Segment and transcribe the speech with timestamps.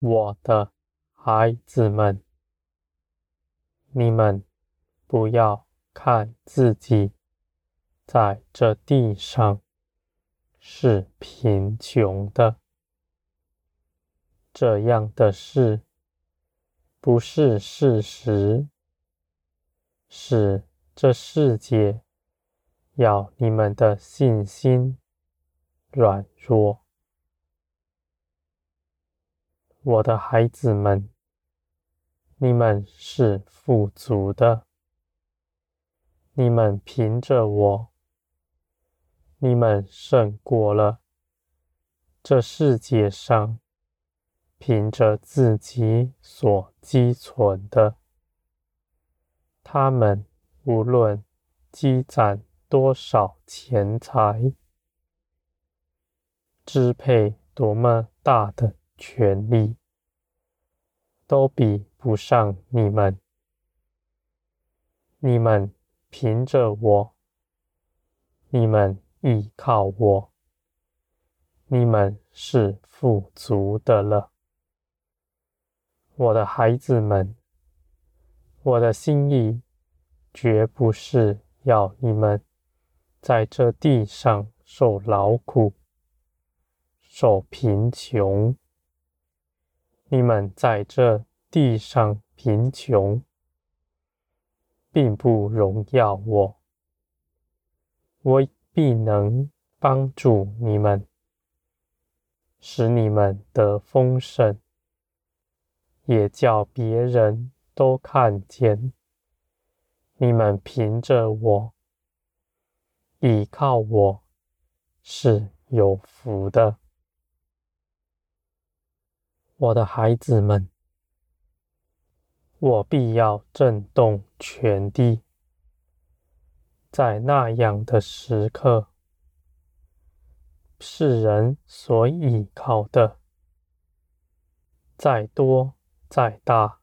[0.00, 0.72] 我的
[1.12, 2.22] 孩子们，
[3.92, 4.42] 你们
[5.06, 7.12] 不要看自己
[8.06, 9.60] 在这地上
[10.58, 12.56] 是贫穷的，
[14.54, 15.82] 这样的事
[16.98, 18.66] 不是事实，
[20.08, 22.00] 是这世界
[22.94, 24.96] 要你们的信心
[25.90, 26.80] 软弱。
[29.82, 31.08] 我的孩子们，
[32.36, 34.66] 你们是富足的，
[36.34, 37.88] 你们凭着我，
[39.38, 41.00] 你们胜过了
[42.22, 43.58] 这世界上
[44.58, 47.96] 凭着自己所积存的。
[49.62, 50.26] 他们
[50.64, 51.24] 无论
[51.72, 54.52] 积攒多少钱财，
[56.66, 59.76] 支配多么大的权力，
[61.26, 63.18] 都比不上你们。
[65.20, 65.74] 你们
[66.10, 67.14] 凭着我，
[68.50, 70.32] 你们依靠我，
[71.66, 74.30] 你们是富足的了。
[76.16, 77.34] 我的孩子们，
[78.62, 79.62] 我的心意
[80.34, 82.44] 绝不是要你们
[83.22, 85.72] 在这地上受劳苦、
[87.00, 88.54] 受贫穷。
[90.12, 93.22] 你们在这地上贫穷，
[94.90, 96.56] 并不荣耀我。
[98.22, 101.06] 我必能帮助你们，
[102.58, 104.58] 使你们得丰盛，
[106.06, 108.92] 也叫别人都看见
[110.16, 111.72] 你们凭着我，
[113.20, 114.24] 倚靠我
[115.02, 116.79] 是有福的。
[119.60, 120.70] 我的孩子们，
[122.60, 125.20] 我必要震动全地。
[126.90, 128.88] 在那样的时刻，
[130.78, 133.18] 世人所倚靠的，
[134.96, 135.74] 再多
[136.08, 136.80] 再大，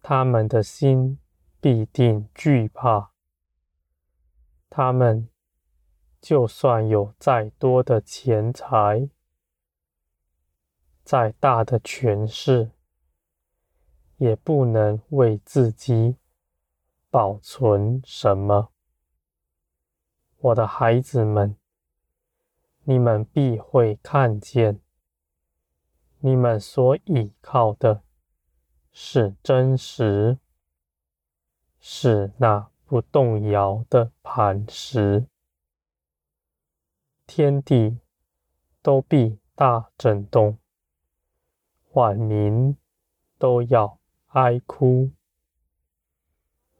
[0.00, 1.18] 他们的心
[1.60, 3.10] 必定惧怕。
[4.70, 5.28] 他们
[6.20, 9.10] 就算有再多的钱财，
[11.06, 12.72] 再大的权势，
[14.16, 16.16] 也不能为自己
[17.10, 18.72] 保存什么。
[20.38, 21.56] 我的孩子们，
[22.82, 24.80] 你们必会看见，
[26.18, 28.02] 你们所倚靠的
[28.90, 30.40] 是真实，
[31.78, 35.28] 是那不动摇的磐石，
[37.28, 38.00] 天地
[38.82, 40.58] 都必大震动。
[41.96, 42.76] 万民
[43.38, 45.12] 都要哀哭，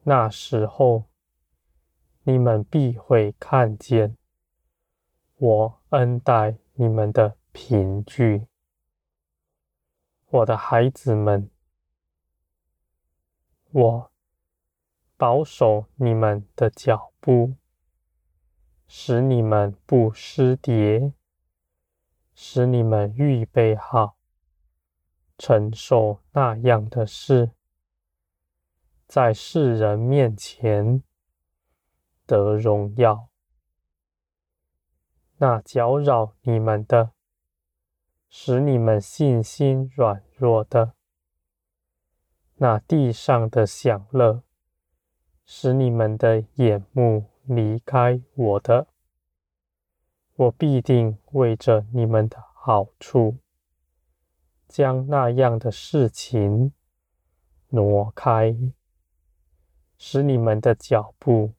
[0.02, 1.04] 那时候
[2.24, 4.18] 你们必会看见
[5.38, 8.46] 我恩待你们的凭据，
[10.26, 11.48] 我的孩子们，
[13.70, 14.12] 我
[15.16, 17.54] 保守你们的脚步，
[18.86, 21.14] 使你们不失跌，
[22.34, 24.15] 使你们预备好。
[25.38, 27.50] 承受那样的事，
[29.06, 31.02] 在世人面前
[32.26, 33.28] 得荣耀。
[35.38, 37.12] 那搅扰你们的，
[38.28, 40.94] 使你们信心软弱的；
[42.54, 44.42] 那地上的享乐，
[45.44, 48.86] 使你们的眼目离开我的，
[50.36, 53.36] 我必定为着你们的好处。
[54.68, 56.72] 将那样的事情
[57.68, 58.56] 挪开，
[59.96, 61.52] 使你们的脚步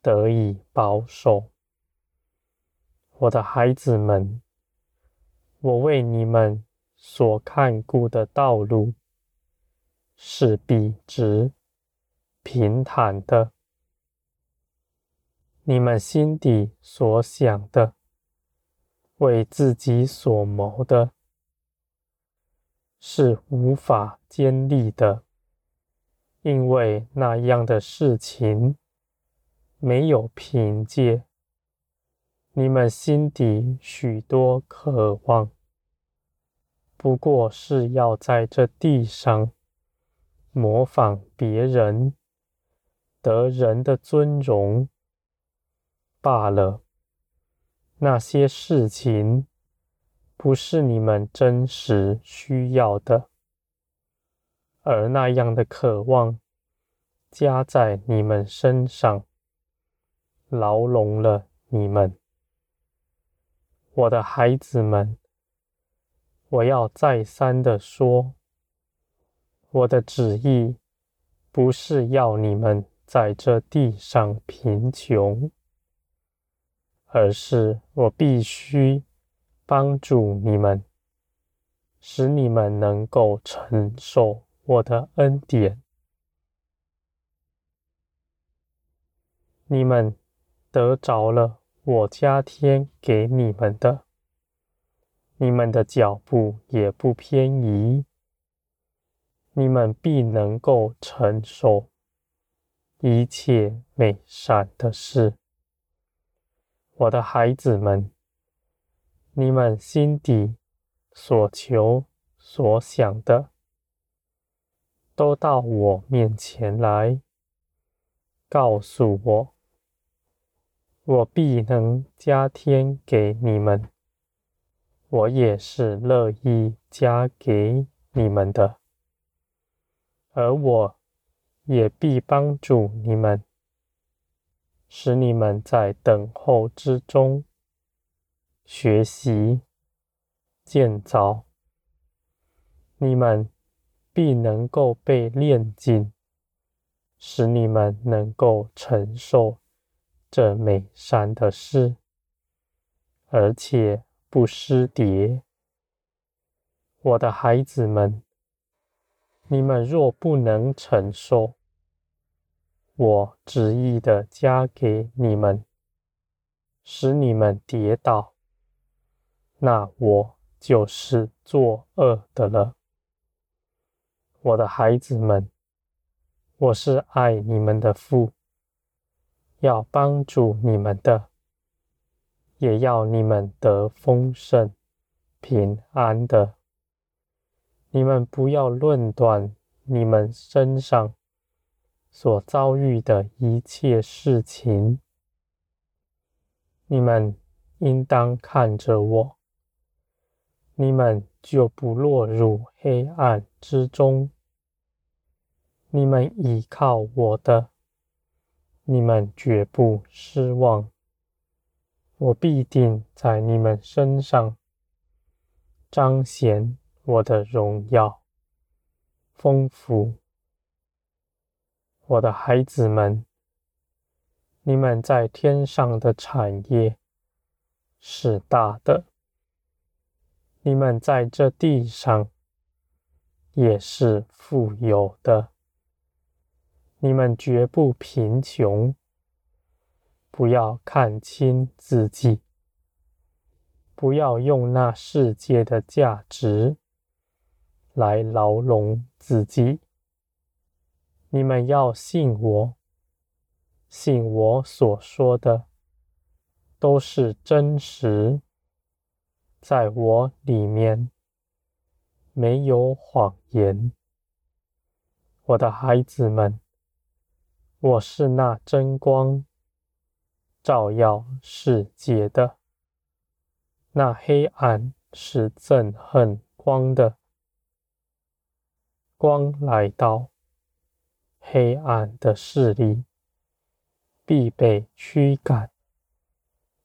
[0.00, 1.50] 得以保守。
[3.18, 4.42] 我的孩子们，
[5.60, 6.64] 我为你们
[6.96, 8.94] 所看顾的道路
[10.14, 11.52] 是笔直、
[12.42, 13.52] 平坦的。
[15.62, 17.94] 你们心底所想的，
[19.16, 21.13] 为自己所谋的。
[23.06, 25.24] 是无法坚立的，
[26.40, 28.76] 因为那样的事情
[29.76, 31.24] 没有凭借。
[32.54, 35.50] 你们心底许多渴望，
[36.96, 39.52] 不过是要在这地上
[40.52, 42.14] 模仿别人，
[43.20, 44.88] 得人的尊荣
[46.22, 46.80] 罢了。
[47.98, 49.46] 那些事情
[50.44, 53.30] 不是你们真实需要的，
[54.82, 56.38] 而那样的渴望
[57.30, 59.24] 加在你们身上，
[60.50, 62.14] 牢笼了你们。
[63.94, 65.16] 我的孩子们，
[66.50, 68.34] 我要再三的说，
[69.70, 70.76] 我的旨意
[71.50, 75.50] 不是要你们在这地上贫穷，
[77.06, 79.02] 而是我必须
[79.66, 80.84] 帮助你们，
[82.00, 85.80] 使你们能够承受我的恩典。
[89.66, 90.16] 你们
[90.70, 91.60] 得着了。
[91.86, 94.04] 我加添给你们的，
[95.36, 98.06] 你们的脚步也不偏移，
[99.52, 101.90] 你们必能够承受
[103.00, 105.34] 一切美善的事。
[106.94, 108.10] 我的孩子们，
[109.36, 110.54] 你们心底
[111.12, 112.04] 所求
[112.38, 113.50] 所想的，
[115.16, 117.20] 都到我面前来，
[118.48, 119.54] 告诉我。
[121.02, 123.88] 我必能加添给你们，
[125.08, 128.76] 我也是乐意加给你们的，
[130.30, 130.96] 而我
[131.64, 133.42] 也必帮助你们，
[134.88, 137.44] 使你们在等候之中
[138.64, 139.60] 学习
[140.64, 141.44] 建造，
[142.96, 143.50] 你们
[144.12, 146.12] 必能够被炼尽，
[147.18, 149.58] 使你们能够承受。
[150.30, 151.94] 这美善的事，
[153.26, 155.42] 而且不失跌。
[157.02, 158.20] 我的孩子们，
[159.46, 161.54] 你们若不能承受，
[162.96, 165.64] 我执意的加给你们，
[166.82, 168.33] 使你们跌倒，
[169.64, 172.74] 那我就是作恶的了。
[174.42, 175.48] 我的孩子们，
[176.58, 178.30] 我是爱你们的父。
[179.60, 181.30] 要帮助你们的，
[182.58, 184.70] 也要你们得丰盛、
[185.40, 186.56] 平安的。
[187.88, 191.14] 你们不要论断你们身上
[192.10, 195.00] 所遭遇的一切事情，
[196.86, 197.34] 你们
[197.78, 199.36] 应当看着我，
[200.76, 204.30] 你们就不落入黑暗之中。
[205.90, 207.70] 你们依靠我的。
[208.86, 210.90] 你们绝不失望，
[212.18, 214.58] 我必定在你们身上
[215.90, 218.20] 彰显我的荣耀，
[219.32, 220.16] 丰富。
[222.06, 223.24] 我的孩子们，
[224.64, 226.98] 你们在天上的产业
[227.98, 229.06] 是大的，
[230.66, 232.30] 你们在这地上
[233.52, 235.50] 也是富有的。
[237.00, 238.96] 你们绝不贫穷，
[240.30, 242.40] 不要看轻自己，
[243.94, 246.78] 不要用那世界的价值
[247.92, 249.80] 来牢笼自己。
[251.28, 252.74] 你们要信我，
[253.90, 255.66] 信我所说的
[256.78, 258.40] 都是真实，
[259.64, 261.10] 在我里面
[262.34, 263.92] 没有谎言。
[265.44, 266.60] 我的孩子们。
[267.80, 269.46] 我是那真光，
[270.62, 272.58] 照耀世界的。
[273.92, 277.16] 那黑暗是憎恨光的。
[279.16, 280.28] 光来到，
[281.40, 283.06] 黑暗的势力
[284.26, 285.70] 必被驱赶，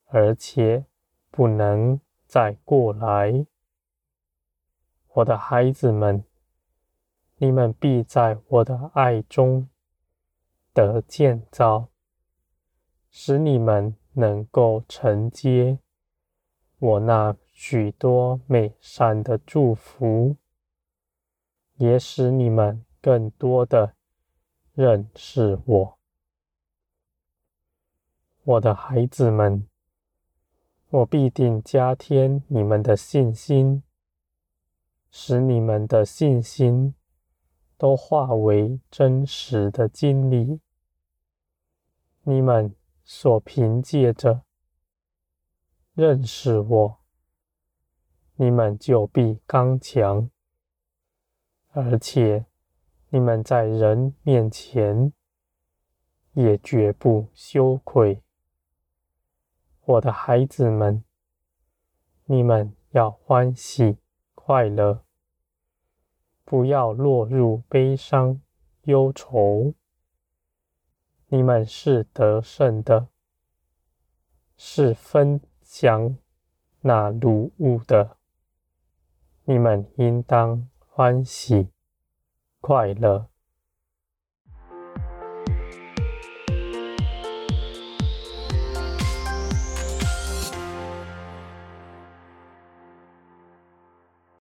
[0.05, 0.85] 而且
[1.29, 3.47] 不能再过来。
[5.15, 6.23] 我的孩子们，
[7.37, 9.67] 你们必在我的爱中。
[10.71, 11.89] 得建造，
[13.09, 15.79] 使你们能够承接
[16.77, 20.37] 我那许多美善的祝福，
[21.77, 23.95] 也使你们更多的
[24.73, 25.99] 认识我。
[28.43, 29.67] 我的孩子们，
[30.91, 33.83] 我必定加添你们的信心，
[35.11, 36.95] 使你们的信心
[37.77, 40.59] 都化为真实的经历。
[42.23, 44.41] 你们所凭借着
[45.93, 46.99] 认识我，
[48.37, 50.31] 你们就必刚强，
[51.71, 52.47] 而且
[53.09, 55.13] 你们在人面前
[56.33, 58.23] 也绝不羞愧。
[59.89, 61.03] 我的孩子们，
[62.25, 63.97] 你们要欢喜
[64.35, 65.03] 快乐，
[66.45, 68.39] 不要落入悲伤
[68.83, 69.73] 忧愁。
[71.29, 73.07] 你们是得胜的，
[74.55, 76.15] 是分享
[76.81, 78.17] 那乳物的。
[79.45, 81.71] 你们应当欢喜
[82.61, 83.28] 快乐。